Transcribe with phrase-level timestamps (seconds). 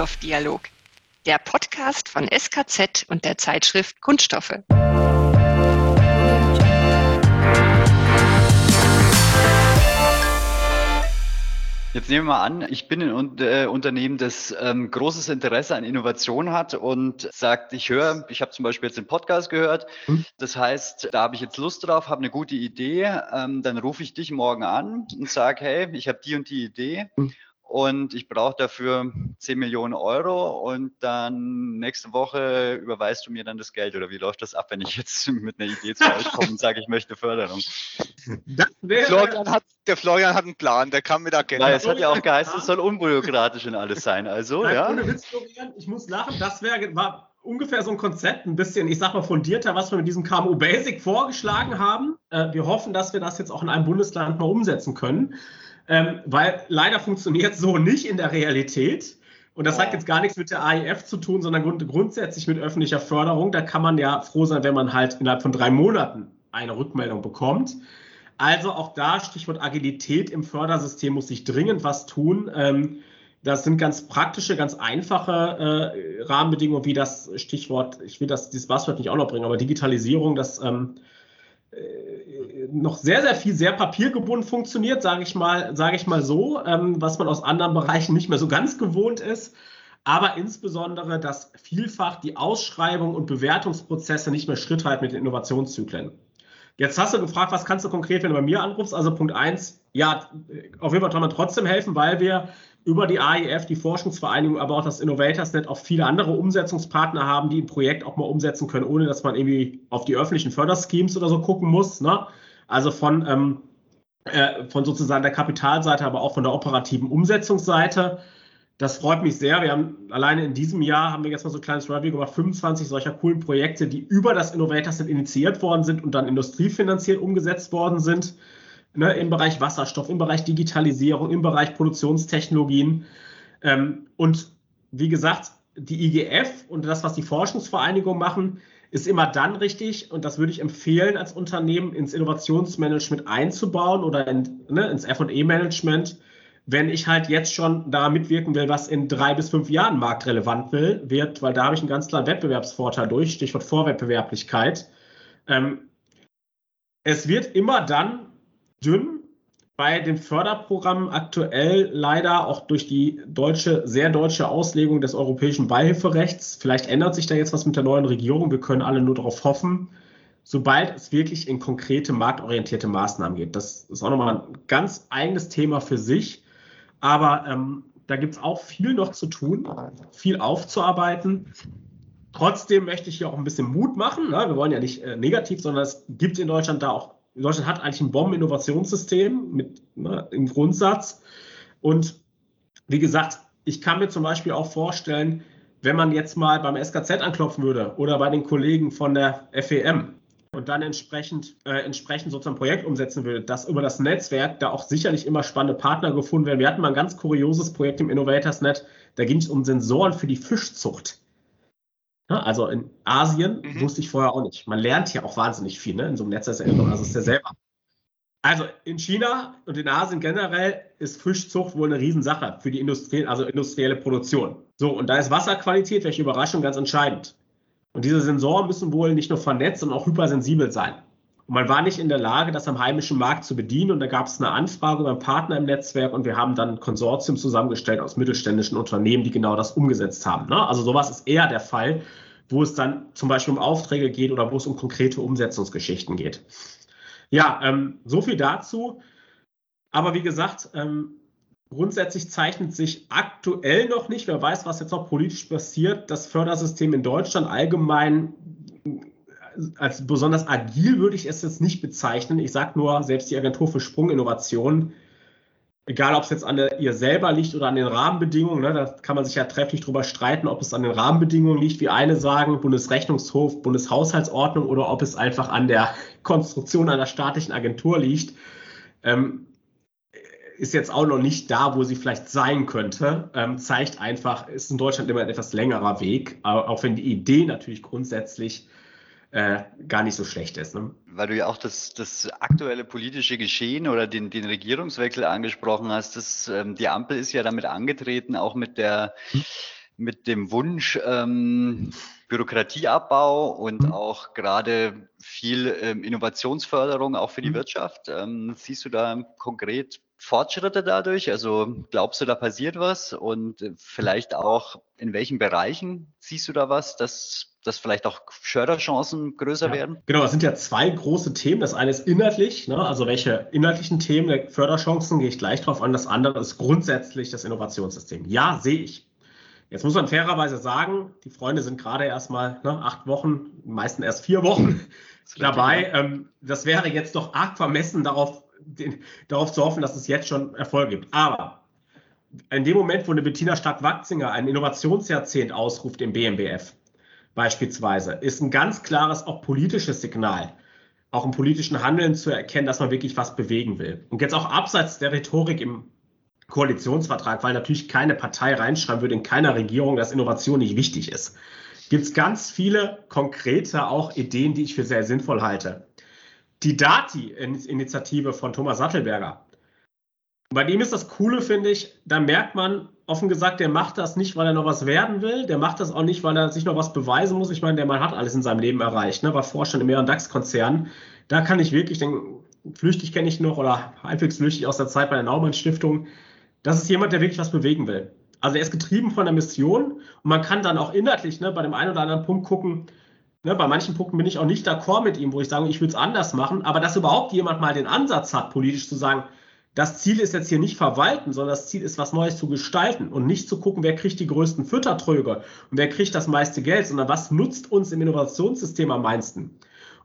[0.00, 0.62] Kunststoffdialog,
[1.26, 4.54] der Podcast von SKZ und der Zeitschrift Kunststoffe.
[11.92, 15.84] Jetzt nehmen wir mal an, ich bin ein äh, Unternehmen, das ähm, großes Interesse an
[15.84, 20.24] Innovation hat und sagt, ich höre, ich habe zum Beispiel jetzt den Podcast gehört, hm.
[20.38, 24.02] das heißt, da habe ich jetzt Lust drauf, habe eine gute Idee, ähm, dann rufe
[24.02, 27.10] ich dich morgen an und sage, hey, ich habe die und die Idee.
[27.70, 33.58] Und ich brauche dafür 10 Millionen Euro und dann nächste Woche überweist du mir dann
[33.58, 36.32] das Geld oder wie läuft das ab, wenn ich jetzt mit einer Idee zu euch
[36.32, 37.60] komme und sage, ich möchte Förderung?
[39.06, 41.70] Florian hat, der Florian hat einen Plan, der kann mir da gerne.
[41.70, 44.26] es hat ja auch geheißen, es soll unbürokratisch und alles sein.
[44.26, 44.90] Also, Nein, ja.
[44.90, 48.88] Ohne Witz, Florian, ich muss lachen, das wäre war ungefähr so ein Konzept, ein bisschen,
[48.88, 52.16] ich sag mal, fundierter, was wir mit diesem KMU Basic vorgeschlagen haben.
[52.30, 55.36] Äh, wir hoffen, dass wir das jetzt auch in einem Bundesland mal umsetzen können
[55.90, 59.16] ähm, weil leider funktioniert so nicht in der Realität.
[59.54, 62.58] Und das hat jetzt gar nichts mit der AIF zu tun, sondern grund grundsätzlich mit
[62.58, 63.50] öffentlicher Förderung.
[63.50, 67.20] Da kann man ja froh sein, wenn man halt innerhalb von drei Monaten eine Rückmeldung
[67.20, 67.74] bekommt.
[68.38, 72.48] Also auch da, Stichwort Agilität im Fördersystem, muss sich dringend was tun.
[72.54, 72.98] Ähm,
[73.42, 78.68] das sind ganz praktische, ganz einfache äh, Rahmenbedingungen, wie das Stichwort, ich will das, dieses
[78.68, 80.96] Buzzword nicht auch noch bringen, aber Digitalisierung, das ähm,
[81.72, 81.76] äh,
[82.72, 87.18] noch sehr, sehr viel sehr papiergebunden funktioniert, sage ich mal, ich mal so, ähm, was
[87.18, 89.54] man aus anderen Bereichen nicht mehr so ganz gewohnt ist.
[90.04, 96.12] Aber insbesondere, dass vielfach die Ausschreibung und Bewertungsprozesse nicht mehr Schritt halten mit den Innovationszyklen.
[96.78, 98.94] Jetzt hast du gefragt, was kannst du konkret, wenn du bei mir anrufst?
[98.94, 100.30] Also Punkt eins, ja,
[100.78, 102.48] auf jeden Fall kann man trotzdem helfen, weil wir
[102.84, 107.60] über die AIF, die Forschungsvereinigung, aber auch das InnovatorsNet auch viele andere Umsetzungspartner haben, die
[107.60, 111.28] ein Projekt auch mal umsetzen können, ohne dass man irgendwie auf die öffentlichen Förderschemes oder
[111.28, 112.00] so gucken muss.
[112.00, 112.26] Ne?
[112.70, 113.58] Also von, ähm,
[114.24, 118.18] äh, von sozusagen der Kapitalseite, aber auch von der operativen Umsetzungsseite.
[118.78, 119.60] Das freut mich sehr.
[119.60, 122.32] Wir haben alleine in diesem Jahr haben wir jetzt mal so ein kleines Review gemacht,
[122.32, 127.72] 25 solcher coolen Projekte, die über das InnovatorsNet initiiert worden sind und dann industriefinanziert umgesetzt
[127.72, 128.34] worden sind
[128.94, 133.04] ne, im Bereich Wasserstoff, im Bereich Digitalisierung, im Bereich Produktionstechnologien.
[133.62, 134.52] Ähm, und
[134.92, 138.60] wie gesagt, die IGF und das, was die Forschungsvereinigungen machen,
[138.90, 144.26] ist immer dann richtig, und das würde ich empfehlen, als Unternehmen ins Innovationsmanagement einzubauen oder
[144.26, 146.18] in, ne, ins FE-Management,
[146.66, 150.72] wenn ich halt jetzt schon da mitwirken will, was in drei bis fünf Jahren marktrelevant
[150.72, 154.88] will, wird, weil da habe ich einen ganz klaren Wettbewerbsvorteil durch, Stichwort Vorwettbewerblichkeit.
[155.46, 155.90] Ähm,
[157.04, 158.26] es wird immer dann
[158.84, 159.19] dünn
[159.80, 166.58] bei den Förderprogrammen aktuell leider auch durch die deutsche, sehr deutsche Auslegung des europäischen Beihilferechts.
[166.60, 168.50] Vielleicht ändert sich da jetzt was mit der neuen Regierung.
[168.50, 169.88] Wir können alle nur darauf hoffen,
[170.44, 173.56] sobald es wirklich in konkrete marktorientierte Maßnahmen geht.
[173.56, 176.42] Das ist auch nochmal ein ganz eigenes Thema für sich.
[177.00, 179.66] Aber ähm, da gibt es auch viel noch zu tun,
[180.12, 181.54] viel aufzuarbeiten.
[182.34, 184.28] Trotzdem möchte ich hier auch ein bisschen Mut machen.
[184.28, 184.44] Ne?
[184.46, 187.82] Wir wollen ja nicht äh, negativ, sondern es gibt in Deutschland da auch Deutschland hat
[187.82, 191.22] eigentlich ein Bomben-Innovationssystem mit ne, im Grundsatz.
[191.80, 192.20] Und
[192.88, 195.42] wie gesagt, ich kann mir zum Beispiel auch vorstellen,
[195.82, 200.14] wenn man jetzt mal beim SKZ anklopfen würde oder bei den Kollegen von der FEM
[200.52, 204.70] und dann entsprechend, äh, entsprechend sozusagen ein Projekt umsetzen würde, dass über das Netzwerk da
[204.70, 206.58] auch sicherlich immer spannende Partner gefunden werden.
[206.58, 210.26] Wir hatten mal ein ganz kurioses Projekt im Innovators-Net, da ging es um Sensoren für
[210.26, 211.20] die Fischzucht.
[212.30, 212.46] Ne?
[212.46, 213.80] Also in Asien mhm.
[213.80, 214.66] wusste ich vorher auch nicht.
[214.66, 216.08] Man lernt ja auch wahnsinnig viel ne?
[216.08, 217.50] in so einem Netz, also ist ja selber.
[218.42, 223.26] Also in China und in Asien generell ist Fischzucht wohl eine Riesensache für die Industrie,
[223.26, 224.56] also industrielle Produktion.
[224.78, 227.36] So, und da ist Wasserqualität, welche Überraschung, ganz entscheidend.
[227.92, 230.94] Und diese Sensoren müssen wohl nicht nur vernetzt, sondern auch hypersensibel sein.
[231.50, 233.90] Und man war nicht in der Lage, das am heimischen Markt zu bedienen.
[233.90, 236.78] Und da gab es eine Anfrage beim Partner im Netzwerk und wir haben dann ein
[236.78, 240.48] Konsortium zusammengestellt aus mittelständischen Unternehmen, die genau das umgesetzt haben.
[240.48, 240.68] Ne?
[240.68, 242.02] Also sowas ist eher der Fall,
[242.50, 246.40] wo es dann zum Beispiel um Aufträge geht oder wo es um konkrete Umsetzungsgeschichten geht.
[247.30, 249.00] Ja, ähm, so viel dazu.
[249.90, 251.16] Aber wie gesagt, ähm,
[251.68, 256.94] grundsätzlich zeichnet sich aktuell noch nicht, wer weiß, was jetzt noch politisch passiert, das Fördersystem
[256.94, 258.34] in Deutschland allgemein
[259.78, 262.38] als besonders agil würde ich es jetzt nicht bezeichnen.
[262.38, 264.92] Ich sage nur, selbst die Agentur für Sprunginnovation
[265.90, 268.84] egal ob es jetzt an der, ihr selber liegt oder an den Rahmenbedingungen, ne, da
[269.02, 272.16] kann man sich ja trefflich drüber streiten, ob es an den Rahmenbedingungen liegt, wie eine
[272.16, 275.92] sagen, Bundesrechnungshof, Bundeshaushaltsordnung, oder ob es einfach an der
[276.22, 278.36] Konstruktion einer staatlichen Agentur liegt.
[279.02, 279.46] Ähm,
[280.58, 283.30] ist jetzt auch noch nicht da, wo sie vielleicht sein könnte.
[283.34, 287.46] Ähm, zeigt einfach, ist in Deutschland immer ein etwas längerer Weg, auch wenn die Idee
[287.46, 288.68] natürlich grundsätzlich
[289.30, 290.74] äh, gar nicht so schlecht ist.
[290.74, 290.94] Ne?
[291.06, 296.16] Weil du ja auch das, das aktuelle politische Geschehen oder den, den Regierungswechsel angesprochen hast.
[296.16, 299.44] Das, ähm, die Ampel ist ja damit angetreten, auch mit der hm
[300.00, 301.92] mit dem Wunsch, ähm,
[302.28, 303.92] Bürokratieabbau und mhm.
[303.92, 307.54] auch gerade viel ähm, Innovationsförderung auch für die mhm.
[307.54, 308.08] Wirtschaft.
[308.08, 311.30] Ähm, siehst du da konkret Fortschritte dadurch?
[311.30, 313.12] Also glaubst du, da passiert was?
[313.12, 318.20] Und äh, vielleicht auch in welchen Bereichen siehst du da was, dass, dass vielleicht auch
[318.28, 320.02] Förderchancen größer ja, werden?
[320.04, 321.60] Genau, es sind ja zwei große Themen.
[321.60, 322.78] Das eine ist inhaltlich, ne?
[322.78, 325.94] also welche inhaltlichen Themen der Förderchancen gehe ich gleich drauf an.
[325.94, 328.26] Das andere ist grundsätzlich das Innovationssystem.
[328.26, 329.08] Ja, sehe ich.
[329.70, 334.04] Jetzt muss man fairerweise sagen, die Freunde sind gerade erst mal ne, acht Wochen, meistens
[334.04, 334.80] erst vier Wochen
[335.38, 335.90] dabei.
[335.94, 340.28] Ähm, das wäre jetzt doch arg vermessen, darauf den, darauf zu hoffen, dass es jetzt
[340.28, 341.08] schon Erfolg gibt.
[341.14, 341.59] Aber
[342.50, 346.74] in dem Moment, wo eine Bettina Stark-Watzinger ein Innovationsjahrzehnt ausruft im BMBF,
[347.34, 350.52] beispielsweise, ist ein ganz klares auch politisches Signal,
[351.10, 354.06] auch im politischen Handeln zu erkennen, dass man wirklich was bewegen will.
[354.10, 355.84] Und jetzt auch abseits der Rhetorik im
[356.48, 361.36] Koalitionsvertrag, weil natürlich keine Partei reinschreiben würde in keiner Regierung, dass Innovation nicht wichtig ist.
[361.88, 365.88] Gibt es ganz viele konkrete auch Ideen, die ich für sehr sinnvoll halte
[366.62, 369.46] die Dati-Initiative von Thomas Sattelberger.
[370.52, 374.16] Bei dem ist das Coole, finde ich, da merkt man, offen gesagt, der macht das
[374.16, 375.46] nicht, weil er noch was werden will.
[375.46, 377.50] Der macht das auch nicht, weil er sich noch was beweisen muss.
[377.50, 379.32] Ich meine, der Mann hat alles in seinem Leben erreicht, ne?
[379.32, 380.88] war Vorstand in mehreren DAX-Konzernen.
[381.28, 382.40] Da kann ich wirklich, den,
[382.74, 386.08] flüchtig kenne ich noch oder halbwegs flüchtig aus der Zeit bei der Naumann Stiftung.
[386.64, 388.10] Das ist jemand, der wirklich was bewegen will.
[388.40, 391.62] Also er ist getrieben von der Mission und man kann dann auch inhaltlich ne, bei
[391.62, 392.86] dem einen oder anderen Punkt gucken,
[393.42, 395.80] Ne, bei manchen Punkten bin ich auch nicht d'accord mit ihm, wo ich sage, ich
[395.80, 396.62] würde es anders machen.
[396.62, 399.24] Aber dass überhaupt jemand mal den Ansatz hat, politisch zu sagen,
[399.74, 403.08] das Ziel ist jetzt hier nicht verwalten, sondern das Ziel ist, was Neues zu gestalten
[403.08, 405.36] und nicht zu gucken, wer kriegt die größten Füttertröge
[405.70, 409.58] und wer kriegt das meiste Geld, sondern was nutzt uns im Innovationssystem am meisten.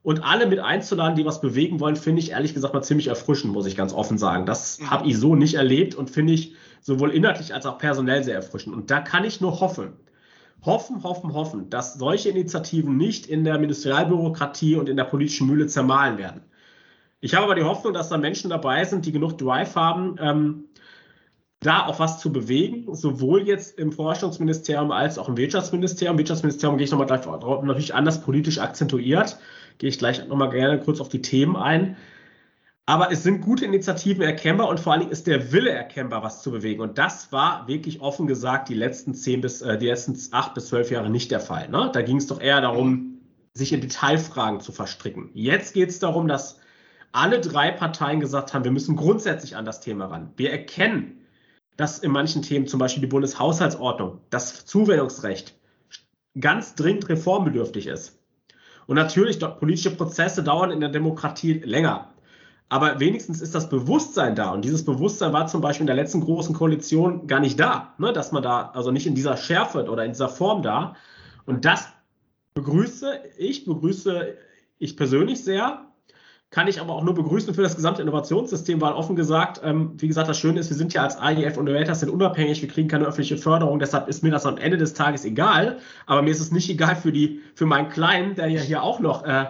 [0.04, 3.54] Und alle mit einzuladen, die was bewegen wollen, finde ich ehrlich gesagt mal ziemlich erfrischend,
[3.54, 4.46] muss ich ganz offen sagen.
[4.46, 4.92] Das mhm.
[4.92, 8.76] habe ich so nicht erlebt und finde ich sowohl inhaltlich als auch personell sehr erfrischend.
[8.76, 9.94] Und da kann ich nur hoffen,
[10.62, 15.66] hoffen, hoffen, hoffen, dass solche Initiativen nicht in der Ministerialbürokratie und in der politischen Mühle
[15.66, 16.44] zermahlen werden.
[17.22, 20.66] Ich habe aber die Hoffnung, dass da Menschen dabei sind, die genug Drive haben, ähm,
[21.60, 26.18] da auch was zu bewegen, sowohl jetzt im Forschungsministerium als auch im Wirtschaftsministerium.
[26.18, 29.40] Wirtschaftsministerium gehe ich nochmal gleich drauf, natürlich anders politisch akzentuiert,
[29.78, 31.98] gehe ich gleich nochmal gerne kurz auf die Themen ein.
[32.88, 36.44] Aber es sind gute Initiativen erkennbar und vor allen Dingen ist der Wille erkennbar, was
[36.44, 36.82] zu bewegen.
[36.82, 40.68] Und das war wirklich offen gesagt die letzten zehn bis äh, die letzten acht bis
[40.68, 41.68] zwölf Jahre nicht der Fall.
[41.70, 41.90] Ne?
[41.92, 43.22] Da ging es doch eher darum,
[43.54, 45.32] sich in Detailfragen zu verstricken.
[45.34, 46.60] Jetzt geht es darum, dass
[47.16, 50.34] alle drei Parteien gesagt haben, wir müssen grundsätzlich an das Thema ran.
[50.36, 51.22] Wir erkennen,
[51.78, 55.56] dass in manchen Themen, zum Beispiel die Bundeshaushaltsordnung, das Zuwendungsrecht
[56.40, 58.20] ganz dringend reformbedürftig ist.
[58.88, 62.14] Und natürlich, politische Prozesse dauern in der Demokratie länger.
[62.68, 64.52] Aber wenigstens ist das Bewusstsein da.
[64.52, 68.12] Und dieses Bewusstsein war zum Beispiel in der letzten großen Koalition gar nicht da, ne?
[68.12, 70.96] dass man da, also nicht in dieser Schärfe oder in dieser Form da.
[71.46, 71.88] Und das
[72.56, 74.36] begrüße ich, begrüße
[74.80, 75.86] ich persönlich sehr.
[76.56, 80.08] Kann ich aber auch nur begrüßen für das gesamte Innovationssystem, weil offen gesagt, ähm, wie
[80.08, 82.88] gesagt, das Schöne ist, wir sind ja als AIF und Innovators sind unabhängig, wir kriegen
[82.88, 85.80] keine öffentliche Förderung, deshalb ist mir das am Ende des Tages egal.
[86.06, 89.02] Aber mir ist es nicht egal für die, für meinen Kleinen, der ja hier auch
[89.02, 89.48] noch äh,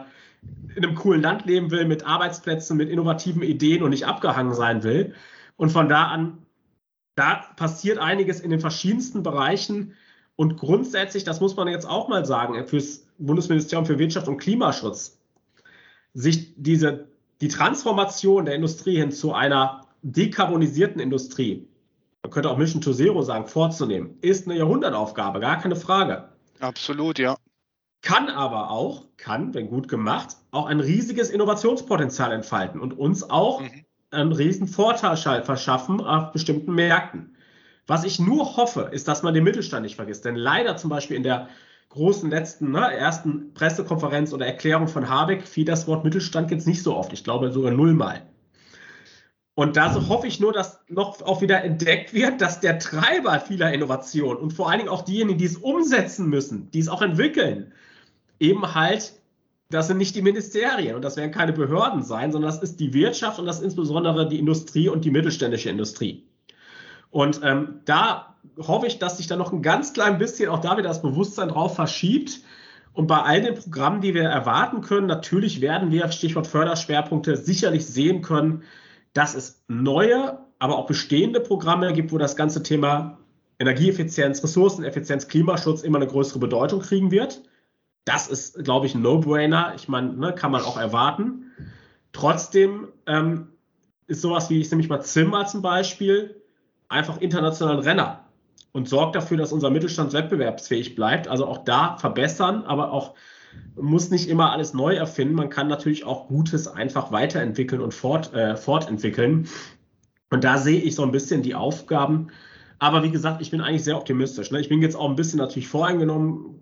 [0.75, 4.81] in einem coolen Land leben will, mit Arbeitsplätzen, mit innovativen Ideen und nicht abgehangen sein
[4.81, 5.13] will.
[5.57, 6.39] Und von da an,
[7.13, 9.93] da passiert einiges in den verschiedensten Bereichen.
[10.37, 15.19] Und grundsätzlich, das muss man jetzt auch mal sagen, fürs Bundesministerium für Wirtschaft und Klimaschutz,
[16.15, 17.07] sich diese,
[17.41, 21.67] die Transformation der Industrie hin zu einer dekarbonisierten Industrie,
[22.23, 26.29] man könnte auch Mission to Zero sagen, vorzunehmen, ist eine Jahrhundertaufgabe, gar keine Frage.
[26.59, 27.37] Absolut, ja
[28.05, 33.61] kann aber auch, kann, wenn gut gemacht, auch ein riesiges Innovationspotenzial entfalten und uns auch
[33.61, 33.83] mhm.
[34.11, 37.35] einen riesen Vorteil verschaffen auf bestimmten Märkten.
[37.87, 40.23] Was ich nur hoffe, ist, dass man den Mittelstand nicht vergisst.
[40.23, 41.49] Denn leider zum Beispiel in der
[41.95, 46.83] großen letzten, ne, ersten Pressekonferenz oder Erklärung von Habeck fiel das Wort Mittelstand jetzt nicht
[46.83, 47.13] so oft.
[47.13, 48.21] Ich glaube sogar nullmal.
[49.55, 53.39] Und da so hoffe ich nur, dass noch auch wieder entdeckt wird, dass der Treiber
[53.39, 57.01] vieler Innovationen und vor allen Dingen auch diejenigen, die es umsetzen müssen, die es auch
[57.01, 57.71] entwickeln,
[58.41, 59.13] eben halt,
[59.69, 62.93] das sind nicht die Ministerien und das werden keine Behörden sein, sondern das ist die
[62.93, 66.27] Wirtschaft und das insbesondere die Industrie und die mittelständische Industrie.
[67.09, 70.77] Und ähm, da hoffe ich, dass sich da noch ein ganz klein bisschen auch da
[70.77, 72.41] wieder das Bewusstsein drauf verschiebt.
[72.93, 77.85] Und bei all den Programmen, die wir erwarten können, natürlich werden wir, Stichwort Förderschwerpunkte, sicherlich
[77.85, 78.63] sehen können,
[79.13, 83.17] dass es neue, aber auch bestehende Programme gibt, wo das ganze Thema
[83.59, 87.41] Energieeffizienz, Ressourceneffizienz, Klimaschutz immer eine größere Bedeutung kriegen wird.
[88.05, 89.73] Das ist, glaube ich, ein No-Brainer.
[89.75, 91.51] Ich meine, ne, kann man auch erwarten.
[92.11, 93.49] Trotzdem ähm,
[94.07, 96.41] ist sowas wie, ich nehme mal Zimmer zum Beispiel,
[96.87, 98.24] einfach internationalen Renner.
[98.75, 101.29] Und sorgt dafür, dass unser Mittelstand wettbewerbsfähig bleibt.
[101.29, 103.13] Also auch da verbessern, aber auch
[103.75, 105.33] muss nicht immer alles neu erfinden.
[105.33, 109.47] Man kann natürlich auch Gutes einfach weiterentwickeln und fort, äh, fortentwickeln.
[110.29, 112.27] Und da sehe ich so ein bisschen die Aufgaben.
[112.77, 114.51] Aber wie gesagt, ich bin eigentlich sehr optimistisch.
[114.51, 114.59] Ne?
[114.59, 116.61] Ich bin jetzt auch ein bisschen natürlich voreingenommen.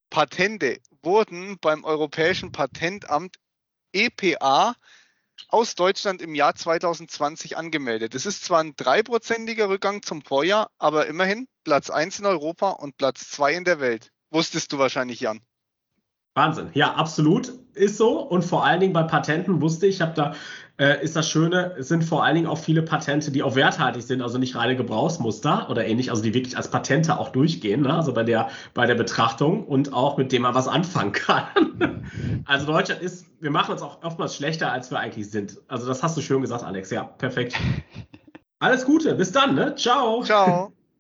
[0.08, 3.36] Patente wurden beim Europäischen Patentamt
[3.92, 4.76] EPA
[5.48, 8.14] aus Deutschland im Jahr 2020 angemeldet.
[8.14, 12.96] Das ist zwar ein dreiprozentiger Rückgang zum Vorjahr, aber immerhin Platz 1 in Europa und
[12.96, 14.10] Platz 2 in der Welt.
[14.30, 15.42] Wusstest du wahrscheinlich, Jan.
[16.34, 16.70] Wahnsinn.
[16.74, 17.52] Ja, absolut.
[17.74, 18.20] Ist so.
[18.20, 20.34] Und vor allen Dingen bei Patenten wusste ich, ich habe da,
[20.78, 24.02] äh, ist das Schöne, es sind vor allen Dingen auch viele Patente, die auch werthaltig
[24.02, 27.94] sind, also nicht reine Gebrauchsmuster oder ähnlich, also die wirklich als Patente auch durchgehen, ne?
[27.94, 32.04] also bei der, bei der Betrachtung und auch mit dem man was anfangen kann.
[32.46, 35.60] also Deutschland ist, wir machen uns auch oftmals schlechter, als wir eigentlich sind.
[35.68, 36.90] Also das hast du schön gesagt, Alex.
[36.90, 37.56] Ja, perfekt.
[38.58, 39.14] Alles Gute.
[39.14, 39.54] Bis dann.
[39.54, 39.74] Ne?
[39.74, 40.22] Ciao.
[40.22, 40.72] Ciao.